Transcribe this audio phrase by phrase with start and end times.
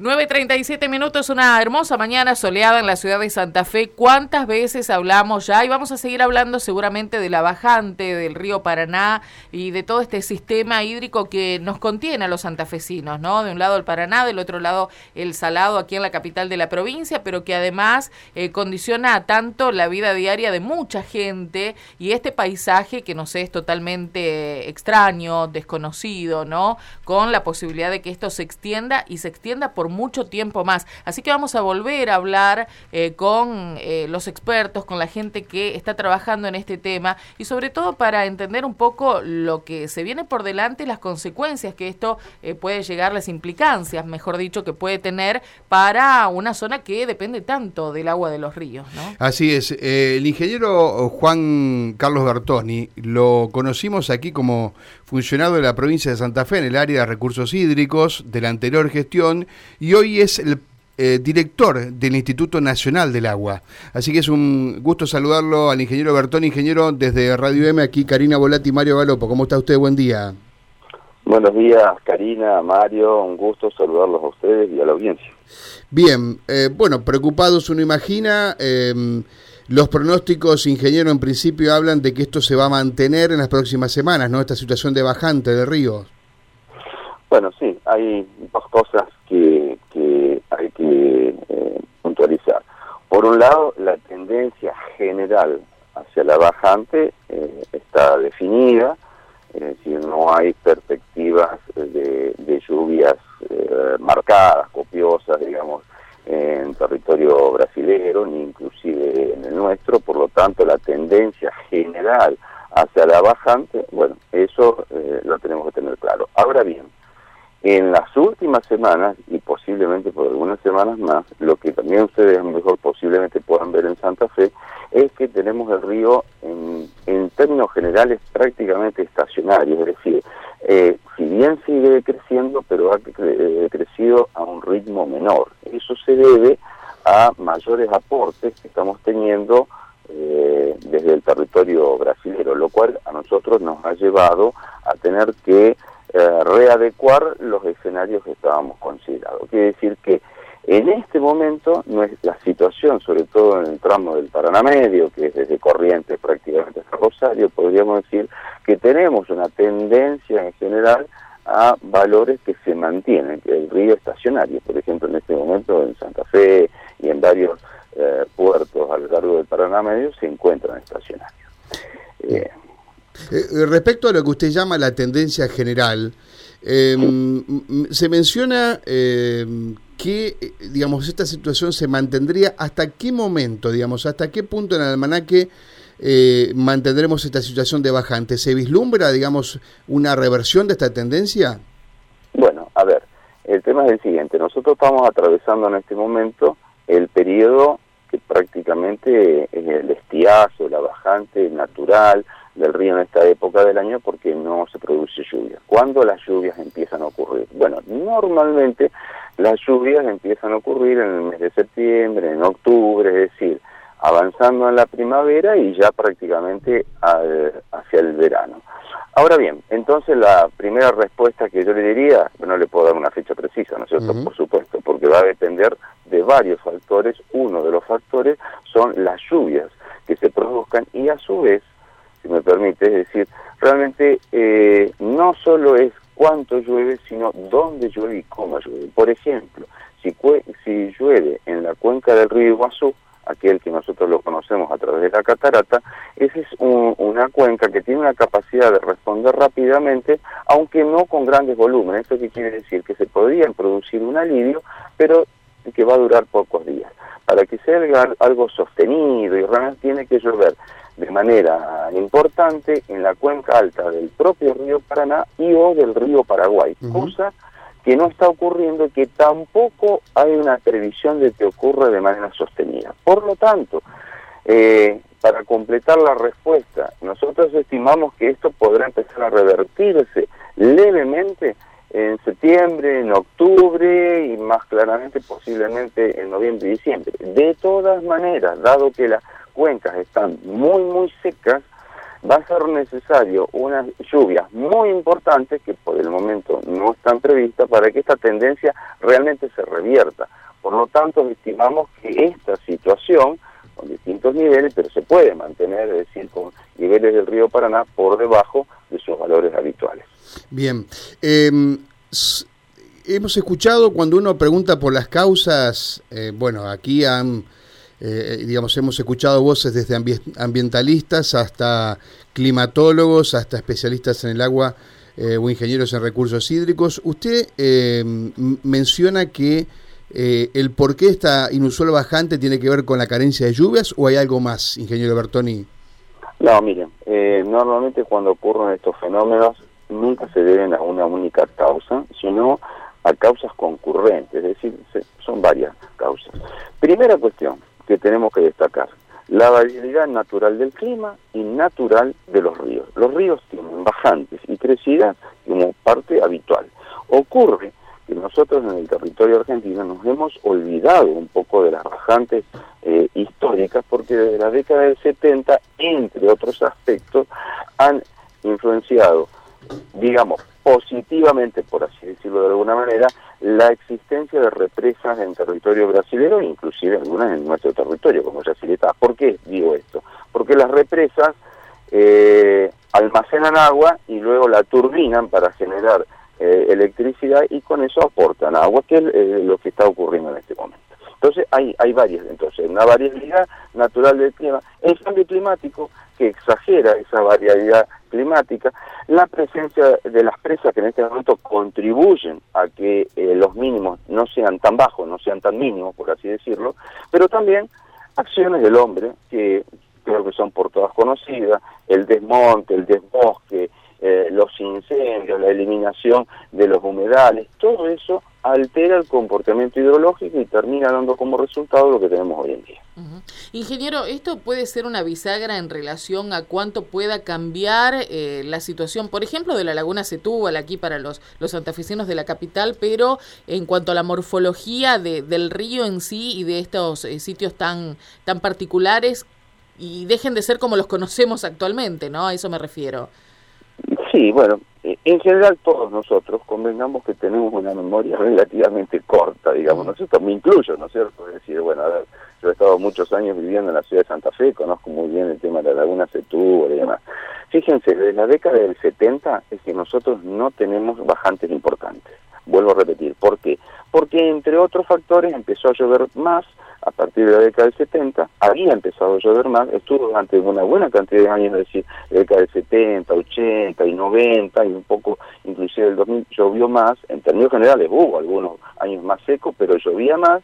[0.00, 3.90] 9.37 minutos, una hermosa mañana soleada en la ciudad de Santa Fe.
[3.90, 5.62] ¿Cuántas veces hablamos ya?
[5.62, 9.20] Y vamos a seguir hablando seguramente de la bajante, del río Paraná
[9.52, 13.44] y de todo este sistema hídrico que nos contiene a los santafesinos, ¿no?
[13.44, 16.56] De un lado el Paraná, del otro lado el Salado aquí en la capital de
[16.56, 22.12] la provincia, pero que además eh, condiciona tanto la vida diaria de mucha gente y
[22.12, 26.78] este paisaje que nos es totalmente extraño, desconocido, ¿no?
[27.04, 30.86] Con la posibilidad de que esto se extienda y se extienda por mucho tiempo más.
[31.04, 35.42] Así que vamos a volver a hablar eh, con eh, los expertos, con la gente
[35.42, 39.88] que está trabajando en este tema y sobre todo para entender un poco lo que
[39.88, 44.36] se viene por delante y las consecuencias que esto eh, puede llegar, las implicancias, mejor
[44.36, 48.86] dicho, que puede tener para una zona que depende tanto del agua de los ríos.
[48.94, 49.16] ¿no?
[49.18, 49.72] Así es.
[49.72, 54.74] el ingeniero Juan Carlos Bertoni lo conocimos aquí como
[55.10, 58.48] funcionario de la provincia de Santa Fe en el área de recursos hídricos de la
[58.48, 59.48] anterior gestión
[59.80, 60.60] y hoy es el
[60.98, 63.60] eh, director del Instituto Nacional del Agua.
[63.92, 68.36] Así que es un gusto saludarlo al ingeniero Bertón, ingeniero desde Radio M, aquí Karina
[68.36, 69.26] Volati y Mario Galopo.
[69.26, 69.76] ¿Cómo está usted?
[69.76, 70.32] Buen día.
[71.24, 75.26] Buenos días, Karina, Mario, un gusto saludarlos a ustedes y a la audiencia.
[75.90, 79.24] Bien, eh, bueno, preocupados uno imagina, em,
[79.70, 83.46] los pronósticos, ingeniero, en principio hablan de que esto se va a mantener en las
[83.46, 84.40] próximas semanas, ¿no?
[84.40, 86.08] Esta situación de bajante de ríos.
[87.28, 89.78] Bueno, sí, hay dos cosas que,
[90.50, 92.64] hay que eh, puntualizar.
[93.08, 95.60] Por un lado, la tendencia general
[95.94, 98.96] hacia la bajante eh, está definida,
[99.54, 102.34] es decir, no hay perspectivas de,
[102.68, 103.14] lluvias
[103.48, 105.84] eh, marcadas, copiosas, digamos,
[106.26, 112.38] en territorio brasilero, ni inclusive en el nuestro, por lo tanto la tendencia general
[112.72, 114.84] hacia la bajante, bueno, eso
[115.24, 116.28] lo tenemos que tener claro.
[116.34, 116.84] Ahora bien,
[117.62, 122.78] en las últimas semanas, y posiblemente por algunas semanas más, lo que también ustedes mejor
[122.78, 124.50] posiblemente puedan ver en Santa Fe,
[124.92, 126.88] es que tenemos el río en,
[127.36, 130.22] términos generales prácticamente estacionario, es decir,
[130.68, 135.48] eh, si bien sigue creciendo, pero ha eh, crecido a un ritmo menor.
[135.72, 136.58] Eso se debe
[137.04, 139.68] a mayores aportes que estamos teniendo
[140.08, 144.54] eh, desde el territorio brasilero, lo cual a nosotros nos ha llevado
[144.84, 145.76] a tener que
[146.12, 149.46] eh, readecuar los escenarios que estábamos considerando.
[149.46, 150.20] Quiere decir que
[150.64, 155.10] en este momento no es la situación, sobre todo en el tramo del Paraná Medio,
[155.10, 158.28] que es desde Corrientes prácticamente hasta Rosario, podríamos decir
[158.64, 161.06] que tenemos una tendencia en general
[161.44, 165.96] a valores que se mantienen, que el río estacionario, por ejemplo, en este momento en
[165.96, 166.70] Santa Fe
[167.00, 167.58] y en varios
[167.96, 171.50] eh, puertos a lo largo del Paraná Medio se encuentran estacionarios.
[172.20, 172.48] Eh,
[173.32, 176.12] eh, respecto a lo que usted llama la tendencia general,
[176.62, 177.42] em,
[177.90, 184.42] se menciona em, que, digamos, esta situación se mantendría hasta qué momento, digamos, hasta qué
[184.44, 185.48] punto en el almanaque
[186.02, 188.38] eh, mantendremos esta situación de bajante.
[188.38, 191.60] ¿Se vislumbra, digamos, una reversión de esta tendencia?
[192.34, 193.02] Bueno, a ver,
[193.44, 194.38] el tema es el siguiente.
[194.38, 196.56] Nosotros estamos atravesando en este momento
[196.86, 197.80] el periodo
[198.10, 202.24] que prácticamente es el estiazo, la bajante natural,
[202.54, 205.58] del río en esta época del año porque no se produce lluvia.
[205.66, 207.46] ¿Cuándo las lluvias empiezan a ocurrir?
[207.52, 208.90] Bueno, normalmente
[209.36, 212.79] las lluvias empiezan a ocurrir en el mes de septiembre, en octubre,
[214.50, 218.60] avanzando en la primavera y ya prácticamente hacia el verano.
[219.14, 223.10] Ahora bien, entonces la primera respuesta que yo le diría, no le puedo dar una
[223.10, 224.12] fecha precisa, ¿no es cierto?
[224.24, 227.16] Por supuesto, porque va a depender de varios factores.
[227.32, 228.38] Uno de los factores
[228.72, 229.68] son las lluvias
[230.06, 231.62] que se produzcan y a su vez
[232.22, 233.28] si me permite, es decir,
[233.60, 238.88] realmente eh, no solo es cuánto llueve, sino dónde llueve y cómo llueve.
[238.94, 239.66] Por ejemplo,
[240.02, 240.14] si,
[240.64, 242.94] si llueve en la cuenca del río Iguazú,
[243.30, 245.82] aquel que nosotros lo conocemos a través de la catarata,
[246.16, 251.56] esa es una cuenca que tiene una capacidad de responder rápidamente, aunque no con grandes
[251.56, 252.02] volúmenes.
[252.02, 252.82] ¿Esto qué quiere decir?
[252.82, 254.62] Que se podría producir un alivio,
[254.96, 255.24] pero
[255.74, 256.90] que va a durar pocos días.
[257.24, 257.80] Para que sea
[258.18, 260.54] algo sostenido y realmente tiene que llover
[260.96, 266.24] de manera importante en la cuenca alta del propio río Paraná y o del río
[266.24, 267.32] Paraguay, cosa
[267.84, 272.30] que no está ocurriendo y que tampoco hay una previsión de que ocurra de manera
[272.32, 272.94] sostenida.
[273.04, 273.82] Por lo tanto,
[274.44, 281.56] eh, para completar la respuesta, nosotros estimamos que esto podrá empezar a revertirse levemente
[281.90, 287.12] en septiembre, en octubre y más claramente posiblemente en noviembre y diciembre.
[287.18, 289.20] De todas maneras, dado que la
[289.52, 291.62] cuencas están muy, muy secas,
[292.28, 297.68] va a ser necesario unas lluvias muy importantes que por el momento no están previstas
[297.68, 300.28] para que esta tendencia realmente se revierta.
[300.60, 303.38] Por lo tanto, estimamos que esta situación,
[303.74, 308.18] con distintos niveles, pero se puede mantener, es decir, con niveles del río Paraná por
[308.18, 310.04] debajo de sus valores habituales.
[310.50, 310.86] Bien.
[311.22, 311.78] Em,
[313.06, 317.44] hemos escuchado cuando uno pregunta por las causas, eh, bueno, aquí han,
[318.00, 319.96] eh, digamos, hemos escuchado voces desde
[320.36, 321.98] ambientalistas hasta
[322.32, 324.76] climatólogos, hasta especialistas en el agua
[325.16, 327.00] eh, o ingenieros en recursos hídricos.
[327.04, 327.48] Usted
[328.62, 329.66] menciona que
[330.12, 334.06] el por qué esta inusual bajante tiene que ver con la carencia de lluvias o
[334.06, 335.66] hay algo más, ingeniero Bertoni.
[336.40, 336.90] No, miren,
[337.50, 339.56] normalmente cuando ocurren estos fenómenos
[339.88, 342.60] nunca se deben a una única causa, sino
[343.02, 344.78] a causas concurrentes, es decir,
[345.24, 346.32] son varias causas.
[346.78, 348.88] Primera cuestión que tenemos que destacar,
[349.28, 352.88] la variabilidad natural del clima y natural de los ríos.
[352.94, 355.16] Los ríos tienen bajantes y crecidas
[355.46, 356.66] como parte habitual.
[357.08, 357.72] Ocurre
[358.10, 362.44] que nosotros en el territorio argentino nos hemos olvidado un poco de las bajantes
[362.82, 367.26] eh, históricas porque desde la década del 70, entre otros aspectos,
[367.78, 368.02] han
[368.42, 369.28] influenciado
[369.94, 373.06] digamos, positivamente, por así decirlo de alguna manera,
[373.40, 378.92] la existencia de represas en territorio brasileño, inclusive algunas en nuestro territorio, como Yacileta.
[378.98, 380.02] ¿Por qué digo esto?
[380.32, 381.34] Porque las represas
[381.90, 386.04] eh, almacenan agua y luego la turbinan para generar
[386.40, 390.38] eh, electricidad y con eso aportan agua, que es eh, lo que está ocurriendo en
[390.38, 390.80] este momento.
[391.14, 396.92] Entonces hay, hay varias, entonces una variabilidad natural del clima, el cambio climático que exagera
[396.92, 398.72] esa variabilidad climática,
[399.06, 404.00] la presencia de las presas que en este momento contribuyen a que eh, los mínimos
[404.08, 406.74] no sean tan bajos, no sean tan mínimos, por así decirlo,
[407.10, 407.68] pero también
[408.16, 409.64] acciones del hombre que
[410.04, 413.68] creo que son por todas conocidas, el desmonte, el desbosque,
[414.02, 420.46] eh, los incendios, la eliminación de los humedales, todo eso altera el comportamiento hidrológico y
[420.46, 422.80] termina dando como resultado lo que tenemos hoy en día.
[423.52, 429.08] Ingeniero, ¿esto puede ser una bisagra en relación a cuánto pueda cambiar eh, la situación,
[429.08, 433.18] por ejemplo, de la laguna Setúbal aquí para los, los santafesinos de la capital, pero
[433.46, 437.54] en cuanto a la morfología de, del río en sí y de estos eh, sitios
[437.54, 439.26] tan, tan particulares
[439.78, 442.26] y dejen de ser como los conocemos actualmente, ¿no?
[442.26, 443.08] A eso me refiero.
[444.10, 449.86] Sí, bueno, eh, en general todos nosotros convengamos que tenemos una memoria relativamente corta, digamos,
[449.86, 450.18] ¿no es cierto?
[450.20, 451.28] Me incluyo, ¿no es cierto?
[451.28, 452.04] Es decir, bueno, a ver,
[452.42, 455.30] yo he estado muchos años viviendo en la ciudad de Santa Fe, conozco muy bien
[455.30, 457.00] el tema de la laguna Setúbal y demás.
[457.50, 462.12] Fíjense, desde la década del 70 es que nosotros no tenemos bajantes importantes.
[462.46, 463.58] Vuelvo a repetir, ¿por qué?
[463.90, 466.44] Porque entre otros factores empezó a llover más,
[466.82, 470.62] a partir de la década del 70, había empezado a llover más, estuvo durante una
[470.62, 474.82] buena cantidad de años, es decir, la década del 70, 80 y 90 y un
[474.84, 479.76] poco, inclusive el 2000, llovió más, en términos generales hubo algunos años más secos, pero
[479.76, 480.42] llovía más,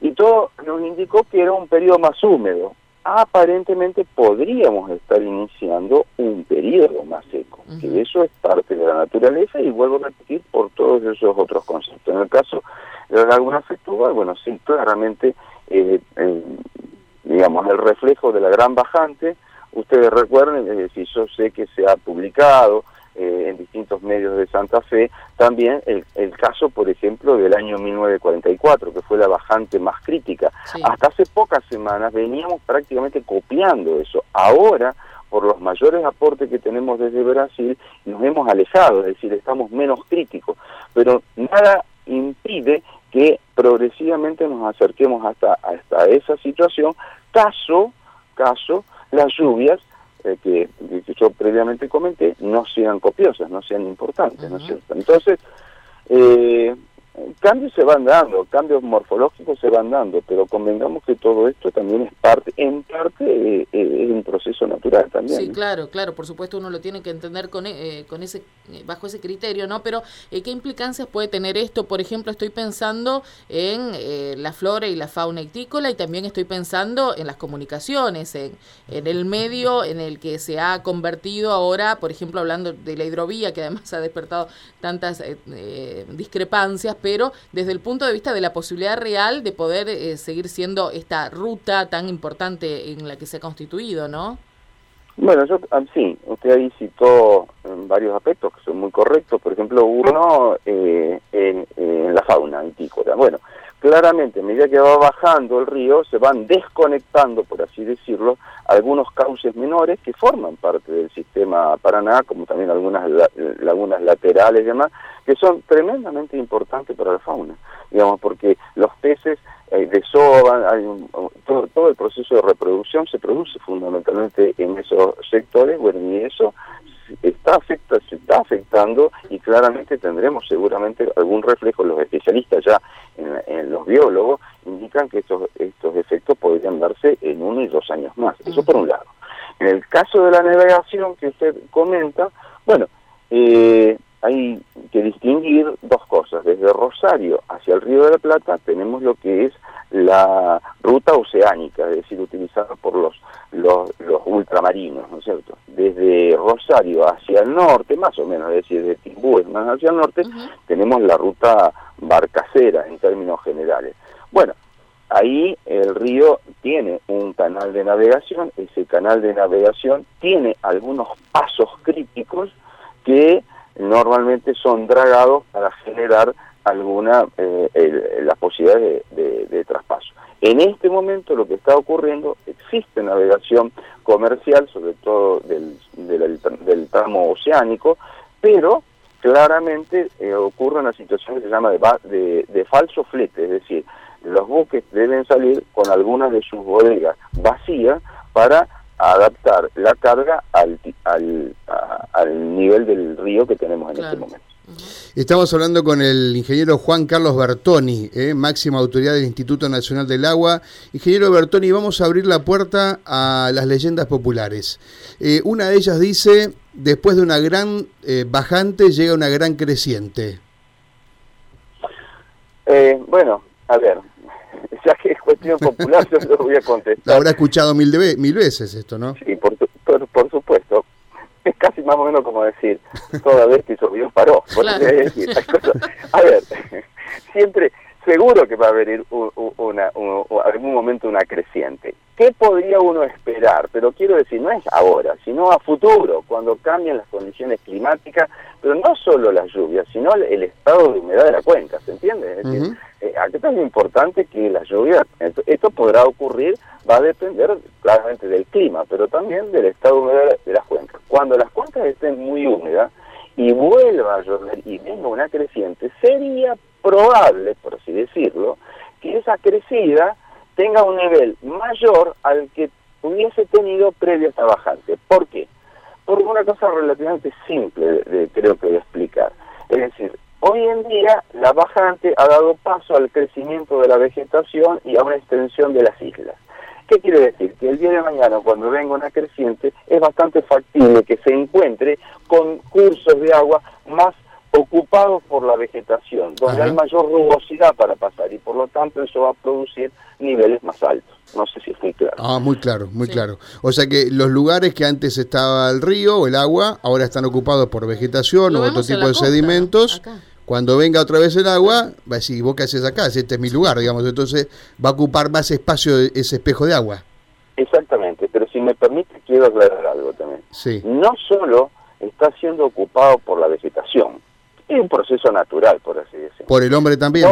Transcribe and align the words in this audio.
y 0.00 0.12
todo 0.12 0.50
nos 0.64 0.80
indicó 0.80 1.24
que 1.24 1.42
era 1.42 1.52
un 1.52 1.66
periodo 1.66 1.98
más 1.98 2.22
húmedo. 2.22 2.74
Aparentemente 3.10 4.04
podríamos 4.14 4.90
estar 4.90 5.22
iniciando 5.22 6.04
un 6.18 6.44
periodo 6.44 7.04
más 7.04 7.24
seco, 7.30 7.64
que 7.80 8.02
eso 8.02 8.22
es 8.22 8.30
parte 8.42 8.76
de 8.76 8.84
la 8.84 8.92
naturaleza 8.92 9.58
y 9.62 9.70
vuelvo 9.70 9.96
a 9.96 10.08
repetir 10.08 10.42
por 10.50 10.68
todos 10.70 11.02
esos 11.04 11.34
otros 11.38 11.64
conceptos. 11.64 12.14
En 12.14 12.20
el 12.20 12.28
caso 12.28 12.62
de 13.08 13.16
la 13.16 13.24
laguna 13.24 13.62
Setúbal, 13.66 14.12
bueno, 14.12 14.34
sí, 14.36 14.60
claramente 14.62 15.34
eh, 15.68 16.00
digamos, 17.24 17.66
el 17.68 17.78
reflejo 17.78 18.30
de 18.30 18.42
la 18.42 18.50
gran 18.50 18.74
bajante. 18.74 19.36
Ustedes 19.72 20.10
recuerden, 20.10 20.68
es 20.68 20.76
decir, 20.76 21.08
yo 21.14 21.26
sé 21.28 21.50
que 21.50 21.66
se 21.68 21.88
ha 21.88 21.96
publicado 21.96 22.84
en 23.48 23.58
distintos 23.58 24.02
medios 24.02 24.36
de 24.36 24.46
Santa 24.46 24.80
Fe 24.82 25.10
también 25.36 25.82
el, 25.86 26.04
el, 26.14 26.30
caso, 26.36 26.68
por 26.68 26.88
ejemplo, 26.88 27.36
del 27.36 27.54
año 27.54 27.78
1944, 27.78 28.92
que 28.92 29.02
fue 29.02 29.18
la 29.18 29.28
bajante 29.28 29.78
más 29.78 30.02
crítica. 30.04 30.52
Hasta 30.82 31.08
hace 31.08 31.24
pocas 31.26 31.64
semanas 31.68 32.12
veníamos 32.12 32.60
prácticamente 32.62 33.22
copiando 33.22 34.00
eso. 34.00 34.24
Ahora, 34.32 34.94
por 35.28 35.44
los 35.44 35.60
mayores 35.60 36.04
aportes 36.04 36.48
que 36.48 36.58
tenemos 36.58 36.98
desde 36.98 37.22
Brasil, 37.22 37.76
nos 38.04 38.22
hemos 38.22 38.48
alejado, 38.48 39.00
es 39.00 39.06
decir, 39.14 39.32
estamos 39.32 39.70
menos 39.70 40.00
críticos. 40.08 40.56
Pero 40.94 41.22
nada 41.36 41.84
impide 42.06 42.82
que 43.10 43.40
progresivamente 43.54 44.46
nos 44.46 44.74
acerquemos 44.74 45.24
hasta, 45.24 45.54
hasta 45.54 46.06
esa 46.06 46.36
situación, 46.38 46.94
caso, 47.32 47.92
caso, 48.34 48.84
las 49.10 49.32
lluvias 49.38 49.80
eh, 50.32 50.38
que, 50.42 50.68
yo 51.18 51.30
previamente 51.30 51.88
comenté 51.88 52.34
no 52.40 52.64
sean 52.66 53.00
copiosas, 53.00 53.50
no 53.50 53.62
sean 53.62 53.82
importantes, 53.86 54.50
¿no 54.50 54.56
es 54.58 54.64
cierto? 54.64 54.94
Entonces, 54.94 55.38
eh, 56.08 56.74
cambios 57.40 57.72
se 57.74 57.84
van 57.84 58.04
dando, 58.04 58.44
cambios 58.50 58.82
morfológicos 58.82 59.58
se 59.60 59.70
van 59.70 59.90
dando, 59.90 60.22
pero 60.26 60.46
convengamos 60.46 61.02
que 61.04 61.14
todo 61.14 61.48
esto 61.48 61.70
también 61.70 62.02
es 62.02 62.14
parte, 62.14 62.52
en 62.56 62.82
parte 62.82 63.24
eh, 63.24 63.66
eh, 63.72 64.04
es 64.04 64.10
un 64.10 64.22
proceso 64.22 64.66
natural 64.66 65.08
también. 65.10 65.40
Sí, 65.40 65.48
claro, 65.48 65.88
claro, 65.90 66.14
por 66.14 66.26
supuesto 66.26 66.58
uno 66.58 66.70
lo 66.70 66.80
tiene 66.80 67.02
que 67.02 67.10
entender 67.10 67.50
con, 67.50 67.66
eh, 67.66 68.04
con 68.08 68.22
ese, 68.22 68.42
bajo 68.84 69.06
ese 69.06 69.20
criterio, 69.20 69.66
¿no? 69.66 69.82
Pero 69.82 70.02
¿qué 70.30 70.50
implicancias 70.50 71.08
puede 71.08 71.28
tener 71.28 71.56
esto? 71.56 71.84
Por 71.84 72.00
ejemplo, 72.00 72.32
estoy 72.32 72.50
pensando 72.50 73.22
en 73.48 74.42
la 74.42 74.52
flora 74.52 74.86
y 74.86 74.96
la 74.96 75.08
fauna 75.08 75.40
ictícola 75.40 75.90
y 75.90 75.94
también 75.94 76.24
estoy 76.24 76.44
pensando 76.44 77.16
en 77.16 77.26
las 77.26 77.36
comunicaciones, 77.36 78.34
en, 78.34 78.52
en 78.88 79.06
el 79.06 79.24
medio 79.24 79.84
en 79.84 80.00
el 80.00 80.18
que 80.18 80.38
se 80.38 80.60
ha 80.60 80.82
convertido 80.82 81.52
ahora, 81.52 81.96
por 81.96 82.10
ejemplo, 82.10 82.40
hablando 82.40 82.72
de 82.72 82.96
la 82.96 83.04
hidrovía, 83.04 83.52
que 83.52 83.62
además 83.62 83.92
ha 83.92 84.00
despertado 84.00 84.48
tantas 84.80 85.22
discrepancias, 86.10 86.96
pero 87.00 87.07
desde 87.52 87.72
el 87.72 87.80
punto 87.80 88.06
de 88.06 88.12
vista 88.12 88.32
de 88.32 88.40
la 88.40 88.52
posibilidad 88.52 88.98
real 88.98 89.42
de 89.42 89.52
poder 89.52 89.88
eh, 89.88 90.16
seguir 90.16 90.48
siendo 90.48 90.90
esta 90.90 91.30
ruta 91.30 91.88
tan 91.88 92.08
importante 92.08 92.90
en 92.92 93.08
la 93.08 93.16
que 93.16 93.26
se 93.26 93.38
ha 93.38 93.40
constituido, 93.40 94.08
¿no? 94.08 94.38
Bueno, 95.16 95.44
yo 95.46 95.58
ah, 95.72 95.82
sí, 95.92 96.16
usted 96.26 96.50
ahí 96.50 96.72
citó 96.78 97.48
varios 97.88 98.14
aspectos 98.14 98.54
que 98.54 98.60
son 98.62 98.78
muy 98.78 98.92
correctos, 98.92 99.40
por 99.40 99.52
ejemplo, 99.52 99.84
uno 99.84 100.56
eh, 100.64 101.20
en, 101.32 101.66
la 102.14 102.22
fauna 102.22 102.60
antícola. 102.60 103.16
Bueno, 103.16 103.38
claramente 103.88 104.40
a 104.40 104.42
medida 104.42 104.68
que 104.68 104.78
va 104.78 104.98
bajando 104.98 105.60
el 105.60 105.66
río 105.66 106.04
se 106.04 106.18
van 106.18 106.46
desconectando, 106.46 107.42
por 107.44 107.62
así 107.62 107.84
decirlo, 107.84 108.36
algunos 108.66 109.10
cauces 109.12 109.56
menores 109.56 109.98
que 110.00 110.12
forman 110.12 110.56
parte 110.56 110.92
del 110.92 111.10
sistema 111.10 111.74
Paraná, 111.78 112.22
como 112.22 112.44
también 112.44 112.68
algunas 112.68 113.10
lagunas 113.60 114.02
laterales 114.02 114.60
y 114.60 114.66
demás, 114.66 114.92
que 115.24 115.34
son 115.36 115.62
tremendamente 115.62 116.36
importantes 116.36 116.94
para 116.96 117.12
la 117.12 117.18
fauna, 117.18 117.54
digamos, 117.90 118.20
porque 118.20 118.58
los 118.74 118.94
peces 118.96 119.38
eh, 119.70 119.88
desoban, 119.90 120.64
hay 120.70 120.84
todo, 121.46 121.66
todo 121.68 121.88
el 121.88 121.96
proceso 121.96 122.34
de 122.34 122.42
reproducción 122.42 123.06
se 123.06 123.18
produce 123.18 123.58
fundamentalmente 123.60 124.54
en 124.58 124.76
esos 124.76 125.14
sectores, 125.30 125.78
bueno, 125.78 125.98
y 126.00 126.24
eso 126.24 126.52
está 127.22 127.56
afecta, 127.56 127.98
se 128.08 128.16
está 128.16 128.40
afectando 128.40 129.10
y 129.30 129.38
claramente 129.38 129.98
tendremos 129.98 130.46
seguramente 130.48 131.08
algún 131.16 131.42
reflejo. 131.42 131.84
Los 131.84 132.00
especialistas 132.00 132.64
ya, 132.64 132.80
en, 133.16 133.70
los 133.70 133.86
biólogos, 133.86 134.40
indican 134.66 135.08
que 135.08 135.18
estos, 135.18 135.50
estos 135.56 135.96
efectos 135.96 136.36
podrían 136.38 136.80
darse 136.80 137.18
en 137.20 137.42
uno 137.42 137.62
y 137.62 137.68
dos 137.68 137.90
años 137.90 138.16
más. 138.16 138.36
Eso 138.44 138.64
por 138.64 138.76
un 138.76 138.88
lado. 138.88 139.06
En 139.58 139.68
el 139.68 139.86
caso 139.88 140.24
de 140.24 140.30
la 140.30 140.42
navegación 140.42 141.16
que 141.16 141.28
usted 141.28 141.54
comenta, 141.70 142.28
bueno, 142.64 142.86
eh, 143.30 143.98
hay 144.22 144.60
que 144.92 145.02
distinguir 145.02 145.72
dos 145.82 146.04
cosas. 146.06 146.44
Desde 146.44 146.72
Rosario 146.72 147.40
hacia 147.48 147.74
el 147.74 147.80
Río 147.80 148.04
de 148.04 148.12
la 148.12 148.18
Plata 148.18 148.58
tenemos 148.58 149.02
lo 149.02 149.14
que 149.14 149.46
es 149.46 149.52
la 149.90 150.60
ruta 150.82 151.14
oceánica, 151.14 151.88
es 151.88 151.96
decir, 151.96 152.20
utilizada 152.20 152.74
por 152.76 152.94
los, 152.94 153.14
los, 153.52 153.90
ultramarinos, 154.26 155.10
¿no 155.10 155.18
es 155.18 155.24
cierto? 155.24 155.56
Desde 155.66 156.36
Rosario 156.36 157.08
hacia 157.08 157.40
el 157.40 157.54
norte, 157.54 157.96
más 157.96 158.18
o 158.18 158.26
menos, 158.26 158.50
es 158.50 158.56
decir, 158.56 158.84
de 158.84 158.96
Timbú 158.96 159.42
más 159.44 159.66
hacia 159.68 159.90
el 159.90 159.96
norte, 159.96 160.22
tenemos 160.66 161.00
la 161.00 161.16
ruta 161.16 161.72
barcacera 161.98 162.86
en 162.86 162.98
términos 162.98 163.42
generales. 163.42 163.94
Bueno, 164.30 164.52
ahí 165.08 165.56
el 165.64 165.94
río 165.94 166.40
tiene 166.60 167.00
un 167.06 167.32
canal 167.32 167.72
de 167.72 167.84
navegación, 167.84 168.52
ese 168.56 168.84
canal 168.84 169.22
de 169.22 169.32
navegación 169.32 170.04
tiene 170.20 170.56
algunos 170.62 171.08
pasos 171.32 171.70
críticos 171.82 172.50
que 173.04 173.42
normalmente 173.78 174.54
son 174.54 174.86
dragados 174.86 175.44
para 175.52 175.70
generar 175.84 176.34
alguna 176.64 177.26
eh, 177.36 178.20
la 178.22 178.34
posibilidad 178.34 178.78
de, 178.78 179.64
traspaso. 179.66 180.14
En 180.40 180.60
este 180.60 180.88
momento 180.88 181.34
lo 181.34 181.46
que 181.46 181.54
está 181.54 181.76
ocurriendo, 181.76 182.36
existe 182.46 183.02
navegación 183.02 183.72
comercial, 184.02 184.68
sobre 184.72 184.94
todo 184.94 185.40
del, 185.40 185.76
del, 185.96 186.88
tramo 186.88 187.30
oceánico, 187.30 187.98
pero 188.40 188.82
claramente 189.20 190.08
eh, 190.20 190.34
ocurre 190.34 190.80
una 190.80 190.92
situación 190.92 191.36
que 191.36 191.42
se 191.42 191.48
llama 191.48 191.72
de, 191.72 192.46
de, 192.48 192.64
falso 192.64 193.04
flete, 193.04 193.44
es 193.44 193.50
decir, 193.50 193.84
los 194.24 194.46
buques 194.46 194.84
deben 194.92 195.24
salir 195.26 195.64
con 195.72 195.90
algunas 195.90 196.30
de 196.30 196.40
sus 196.42 196.64
bodegas 196.64 197.16
vacías 197.32 198.00
para 198.32 198.68
adaptar 198.98 199.70
la 199.76 199.94
carga 199.94 200.42
al, 200.52 200.78
al, 201.04 201.54
al 202.12 202.56
nivel 202.56 202.86
del 202.86 203.16
río 203.16 203.46
que 203.46 203.56
tenemos 203.56 203.90
en 203.92 204.04
este 204.04 204.16
momento. 204.16 204.48
Estamos 205.16 205.52
hablando 205.54 205.82
con 205.82 206.02
el 206.02 206.36
ingeniero 206.36 206.76
Juan 206.76 207.06
Carlos 207.06 207.36
Bertoni, 207.36 208.10
eh, 208.14 208.34
máxima 208.34 208.78
autoridad 208.78 209.14
del 209.14 209.24
Instituto 209.24 209.68
Nacional 209.68 210.06
del 210.06 210.24
Agua. 210.26 210.60
Ingeniero 210.92 211.30
Bertoni, 211.30 211.72
vamos 211.72 212.00
a 212.00 212.04
abrir 212.04 212.26
la 212.26 212.44
puerta 212.44 213.00
a 213.06 213.50
las 213.52 213.66
leyendas 213.66 214.06
populares. 214.06 214.78
Eh, 215.20 215.40
una 215.44 215.70
de 215.70 215.76
ellas 215.76 215.98
dice, 215.98 216.52
después 216.74 217.16
de 217.16 217.22
una 217.22 217.38
gran 217.38 217.86
eh, 218.04 218.26
bajante 218.28 218.90
llega 218.90 219.14
una 219.14 219.28
gran 219.28 219.54
creciente. 219.54 220.40
bueno, 223.06 223.42
a 223.68 223.78
ver, 223.78 223.98
ya 224.84 224.94
que 225.02 225.16
cuestión 225.38 225.58
popular, 225.58 226.06
yo 226.10 226.18
lo 226.28 226.36
voy 226.38 226.56
a 226.56 226.60
contestar. 226.60 227.06
Lo 227.06 227.14
habrá 227.14 227.30
escuchado 227.30 227.74
mil, 227.74 227.92
mil 228.18 228.34
veces 228.34 228.74
esto, 228.74 228.98
¿no? 228.98 229.14
Sí, 229.24 229.36
por, 229.36 229.56
por 230.08 230.30
supuesto 230.30 230.84
es 231.48 231.56
casi 231.56 231.82
más 231.82 231.96
o 231.96 232.04
menos 232.04 232.22
como 232.22 232.44
decir, 232.44 232.80
toda 233.22 233.46
vez 233.46 233.64
que 233.64 233.76
llovió 233.80 234.10
paró. 234.10 234.44
a 236.12 236.20
ver, 236.22 236.42
siempre, 237.32 237.72
seguro 238.04 238.46
que 238.46 238.56
va 238.56 238.68
a 238.68 238.72
venir 238.72 239.04
una, 239.10 239.90
algún 240.44 240.74
momento 240.74 241.08
una 241.08 241.20
creciente. 241.20 241.94
¿Qué 242.16 242.32
podría 242.36 242.80
uno 242.80 243.04
esperar? 243.04 243.68
Pero 243.72 243.92
quiero 243.92 244.16
decir, 244.16 244.40
no 244.40 244.50
es 244.50 244.64
ahora, 244.72 245.14
sino 245.24 245.52
a 245.52 245.58
futuro, 245.60 246.24
cuando 246.26 246.56
cambien 246.56 246.96
las 246.96 247.06
condiciones 247.08 247.60
climáticas, 247.64 248.28
pero 248.60 248.74
no 248.74 248.96
solo 248.96 249.30
las 249.30 249.46
lluvias, 249.52 249.86
sino 249.92 250.12
el, 250.14 250.42
estado 250.42 250.92
de 250.92 250.98
humedad 250.98 251.26
de 251.26 251.32
la 251.32 251.42
cuenca, 251.42 251.78
¿se 251.80 251.92
entiende? 251.92 252.40
Es 252.40 252.44
decir, 252.44 252.76
aquí 253.18 253.36
es 253.36 253.58
importante 253.58 254.24
que 254.26 254.50
la 254.50 254.62
lluvia, 254.64 255.06
esto 255.46 255.70
podrá 255.70 256.04
ocurrir, 256.04 256.54
va 256.88 256.96
a 256.96 257.00
depender 257.00 257.56
claramente 257.82 258.28
del 258.28 258.44
clima, 258.46 258.84
pero 258.88 259.08
también 259.08 259.52
del 259.52 259.66
estado 259.66 260.00
humedad 260.00 260.36
de 260.44 260.52
las 260.52 260.64
cuencas. 260.64 261.00
Cuando 261.08 261.36
las 261.36 261.50
cuencas 261.50 261.86
estén 261.86 262.18
muy 262.18 262.46
húmedas 262.46 262.90
y 263.36 263.52
vuelva 263.52 264.16
a 264.16 264.22
llover 264.22 264.60
y 264.64 264.78
venga 264.78 265.08
una 265.08 265.28
creciente, 265.28 265.90
sería 266.00 266.54
probable, 266.82 267.54
por 267.62 267.74
así 267.74 267.92
decirlo, 267.92 268.56
que 269.00 269.18
esa 269.18 269.36
crecida 269.38 270.16
tenga 270.56 270.82
un 270.82 270.96
nivel 270.96 271.36
mayor 271.42 272.16
al 272.22 272.48
que 272.54 272.70
hubiese 273.02 273.46
tenido 273.46 273.92
previo 273.92 274.28
a 274.28 274.30
esta 274.30 274.44
bajante. 274.44 274.98
¿Por 275.06 275.26
qué? 275.28 275.46
Por 276.04 276.20
una 276.22 276.44
cosa 276.44 276.68
relativamente 276.70 277.32
simple, 277.46 278.02
de, 278.04 278.28
creo 278.32 278.56
que 278.56 278.66
voy 278.66 278.76
explicar. 278.76 279.32
Es 279.68 279.78
decir, 279.78 280.17
hoy 280.40 280.64
en 280.64 280.88
día 280.88 281.22
la 281.34 281.52
bajante 281.52 282.14
ha 282.16 282.26
dado 282.26 282.54
paso 282.62 282.96
al 282.96 283.10
crecimiento 283.10 283.80
de 283.80 283.88
la 283.88 283.96
vegetación 283.96 284.80
y 284.84 284.96
a 284.96 285.02
una 285.02 285.16
extensión 285.16 285.74
de 285.74 285.82
las 285.82 286.00
islas. 286.00 286.36
¿Qué 286.88 287.00
quiere 287.00 287.20
decir? 287.20 287.54
Que 287.60 287.68
el 287.68 287.78
día 287.78 287.90
de 287.90 288.02
mañana, 288.02 288.38
cuando 288.42 288.70
venga 288.70 288.94
una 288.94 289.10
creciente, 289.10 289.74
es 289.86 290.00
bastante 290.00 290.40
factible 290.42 291.02
que 291.02 291.18
se 291.18 291.34
encuentre 291.34 291.98
con 292.26 292.58
cursos 292.70 293.20
de 293.20 293.32
agua 293.32 293.60
más 293.86 294.14
ocupados 294.52 295.22
por 295.24 295.44
la 295.44 295.56
vegetación, 295.56 296.34
donde 296.36 296.62
hay 296.62 296.72
mayor 296.72 297.10
rugosidad 297.10 297.74
para 297.74 297.94
pasar 297.94 298.32
y 298.32 298.38
por 298.38 298.56
lo 298.56 298.66
tanto 298.68 299.02
eso 299.02 299.20
va 299.20 299.30
a 299.30 299.34
producir 299.34 299.90
niveles 300.18 300.62
más 300.62 300.82
altos. 300.82 301.16
No 301.36 301.46
sé 301.46 301.60
si 301.60 301.70
es 301.70 301.82
muy 301.82 301.92
claro. 301.92 302.16
Ah, 302.18 302.38
muy 302.38 302.56
claro, 302.56 302.88
muy 302.92 303.08
claro. 303.08 303.38
O 303.62 303.70
sea 303.72 303.86
que 303.86 304.06
los 304.10 304.28
lugares 304.28 304.74
que 304.74 304.84
antes 304.84 305.18
estaba 305.18 305.70
el 305.70 305.82
río 305.82 306.18
o 306.18 306.26
el 306.26 306.34
agua, 306.34 306.78
ahora 306.82 307.04
están 307.04 307.24
ocupados 307.24 307.66
por 307.68 307.86
vegetación 307.86 308.56
o 308.56 308.62
otro 308.62 308.82
tipo 308.82 309.06
de 309.06 309.14
sedimentos. 309.14 310.02
Cuando 310.46 310.78
venga 310.78 311.02
otra 311.02 311.18
vez 311.18 311.36
el 311.36 311.46
agua, 311.46 311.90
va 312.10 312.16
a 312.16 312.20
decir, 312.20 312.42
¿vos 312.42 312.54
qué 312.54 312.62
haces 312.62 312.82
acá? 312.82 313.06
Este 313.06 313.34
es 313.34 313.38
mi 313.38 313.50
lugar, 313.50 313.78
digamos. 313.78 314.06
Entonces 314.06 314.48
va 314.82 314.88
a 314.88 314.92
ocupar 314.92 315.30
más 315.30 315.50
espacio 315.50 315.98
ese 315.98 316.36
espejo 316.36 316.64
de 316.64 316.74
agua. 316.74 317.02
Exactamente, 317.58 318.28
pero 318.32 318.46
si 318.48 318.60
me 318.60 318.74
permite, 318.74 319.20
quiero 319.26 319.46
aclarar 319.46 319.86
algo 319.86 320.12
también. 320.14 320.40
Sí. 320.50 320.80
No 320.84 321.12
solo 321.28 321.70
está 322.00 322.30
siendo 322.40 322.64
ocupado 322.64 323.18
por 323.18 323.38
la 323.40 323.48
vegetación, 323.48 324.22
es 324.68 324.80
un 324.80 324.88
proceso 324.88 325.32
natural, 325.32 325.80
por 325.80 325.98
así 325.98 326.16
decirlo. 326.16 326.46
¿Por 326.46 326.62
el 326.62 326.74
hombre 326.74 326.96
también? 326.96 327.28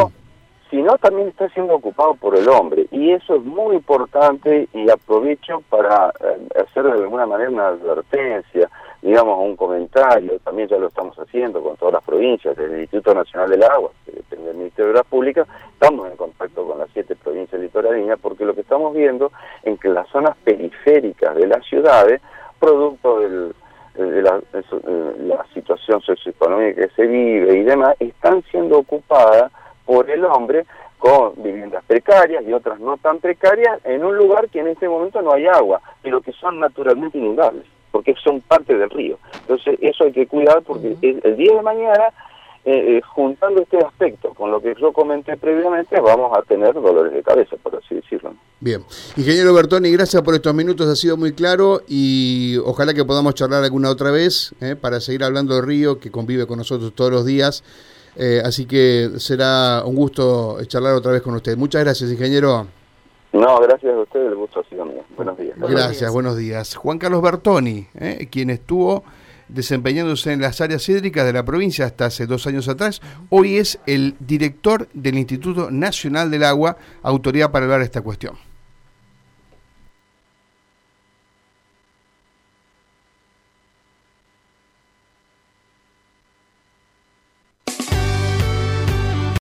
sino 0.70 0.96
también 0.98 1.28
está 1.28 1.48
siendo 1.50 1.74
ocupado 1.74 2.14
por 2.14 2.36
el 2.36 2.48
hombre. 2.48 2.86
Y 2.90 3.12
eso 3.12 3.36
es 3.36 3.42
muy 3.44 3.76
importante 3.76 4.68
y 4.72 4.90
aprovecho 4.90 5.62
para 5.68 6.12
eh, 6.20 6.48
hacer 6.60 6.84
de 6.84 6.92
alguna 6.92 7.26
manera 7.26 7.50
una 7.50 7.68
advertencia, 7.68 8.68
digamos, 9.02 9.38
un 9.40 9.56
comentario, 9.56 10.38
también 10.40 10.68
ya 10.68 10.78
lo 10.78 10.88
estamos 10.88 11.16
haciendo 11.18 11.62
con 11.62 11.76
todas 11.76 11.94
las 11.94 12.04
provincias, 12.04 12.56
desde 12.56 12.74
el 12.74 12.80
Instituto 12.80 13.14
Nacional 13.14 13.50
del 13.50 13.62
Agua, 13.62 13.90
que 14.04 14.12
depende 14.12 14.46
del 14.48 14.56
Ministerio 14.56 14.88
de 14.88 14.98
la 14.98 15.04
Pública, 15.04 15.46
estamos 15.72 16.10
en 16.10 16.16
contacto 16.16 16.66
con 16.66 16.78
las 16.78 16.88
siete 16.92 17.14
provincias 17.14 17.60
litoralinas, 17.60 18.18
porque 18.20 18.44
lo 18.44 18.54
que 18.54 18.62
estamos 18.62 18.94
viendo 18.94 19.30
es 19.62 19.78
que 19.78 19.88
las 19.88 20.08
zonas 20.08 20.36
periféricas 20.42 21.36
de 21.36 21.46
las 21.46 21.64
ciudades, 21.66 22.20
producto 22.58 23.20
del 23.20 23.30
de 23.48 23.54
la, 23.98 24.40
la 25.18 25.46
situación 25.54 26.00
socioeconómica 26.00 26.82
que 26.82 26.94
se 26.94 27.06
vive 27.06 27.58
y 27.58 27.62
demás, 27.62 27.96
están 28.00 28.42
siendo 28.50 28.78
ocupadas 28.78 29.50
por 29.84 30.10
el 30.10 30.24
hombre 30.24 30.66
con 30.98 31.34
viviendas 31.36 31.84
precarias 31.84 32.44
y 32.46 32.52
otras 32.52 32.80
no 32.80 32.96
tan 32.96 33.18
precarias 33.18 33.78
en 33.84 34.04
un 34.04 34.16
lugar 34.16 34.48
que 34.48 34.60
en 34.60 34.68
este 34.68 34.88
momento 34.88 35.20
no 35.22 35.32
hay 35.32 35.46
agua, 35.46 35.80
pero 36.02 36.20
que 36.20 36.32
son 36.32 36.58
naturalmente 36.58 37.18
inundables, 37.18 37.64
porque 37.90 38.14
son 38.22 38.40
parte 38.40 38.76
del 38.76 38.90
río. 38.90 39.18
Entonces 39.40 39.78
eso 39.80 40.04
hay 40.04 40.12
que 40.12 40.26
cuidar 40.26 40.62
porque 40.62 40.96
el, 41.02 41.36
día 41.36 41.54
de 41.54 41.62
mañana, 41.62 42.08
eh, 42.66 42.98
eh, 42.98 43.00
juntando 43.14 43.62
este 43.62 43.78
aspecto 43.78 44.34
con 44.34 44.50
lo 44.50 44.60
que 44.60 44.74
yo 44.78 44.92
comenté 44.92 45.36
previamente, 45.38 45.98
vamos 46.00 46.36
a 46.36 46.42
tener 46.42 46.74
dolores 46.74 47.12
de 47.12 47.22
cabeza, 47.22 47.56
por 47.62 47.76
así 47.76 47.94
decirlo. 47.94 48.34
Bien. 48.60 48.84
Ingeniero 49.16 49.54
Bertoni, 49.54 49.90
gracias 49.90 50.20
por 50.22 50.34
estos 50.34 50.54
minutos, 50.54 50.86
ha 50.88 50.96
sido 50.96 51.16
muy 51.16 51.32
claro 51.32 51.80
y 51.88 52.58
ojalá 52.64 52.92
que 52.92 53.04
podamos 53.04 53.34
charlar 53.34 53.64
alguna 53.64 53.90
otra 53.90 54.10
vez 54.10 54.54
eh, 54.60 54.76
para 54.76 55.00
seguir 55.00 55.24
hablando 55.24 55.54
del 55.54 55.64
río 55.64 55.98
que 55.98 56.10
convive 56.10 56.46
con 56.46 56.58
nosotros 56.58 56.92
todos 56.94 57.10
los 57.10 57.24
días 57.24 57.64
eh, 58.16 58.40
así 58.42 58.66
que 58.66 59.10
será 59.18 59.82
un 59.84 59.94
gusto 59.94 60.56
charlar 60.66 60.94
otra 60.94 61.12
vez 61.12 61.22
con 61.22 61.34
usted. 61.34 61.56
Muchas 61.56 61.84
gracias, 61.84 62.10
ingeniero. 62.10 62.66
No, 63.32 63.58
gracias 63.58 63.94
a 63.94 64.00
usted, 64.00 64.26
el 64.26 64.34
gusto 64.34 64.60
ha 64.60 64.64
sido 64.64 64.86
mío. 64.86 65.02
Buenos 65.14 65.36
días. 65.36 65.54
Gracias, 65.58 66.10
buenos 66.10 66.36
días. 66.36 66.74
Juan 66.76 66.98
Carlos 66.98 67.20
Bertoni, 67.20 67.86
eh, 67.94 68.28
quien 68.30 68.48
estuvo 68.48 69.04
desempeñándose 69.48 70.32
en 70.32 70.40
las 70.40 70.60
áreas 70.60 70.88
hídricas 70.88 71.24
de 71.24 71.32
la 71.32 71.44
provincia 71.44 71.86
hasta 71.86 72.06
hace 72.06 72.26
dos 72.26 72.46
años 72.46 72.68
atrás. 72.68 73.00
Hoy 73.30 73.56
es 73.56 73.78
el 73.86 74.14
director 74.20 74.88
del 74.92 75.18
Instituto 75.18 75.70
Nacional 75.70 76.30
del 76.30 76.44
Agua, 76.44 76.76
autoridad 77.02 77.50
para 77.50 77.64
hablar 77.64 77.80
de 77.80 77.86
esta 77.86 78.02
cuestión. 78.02 78.36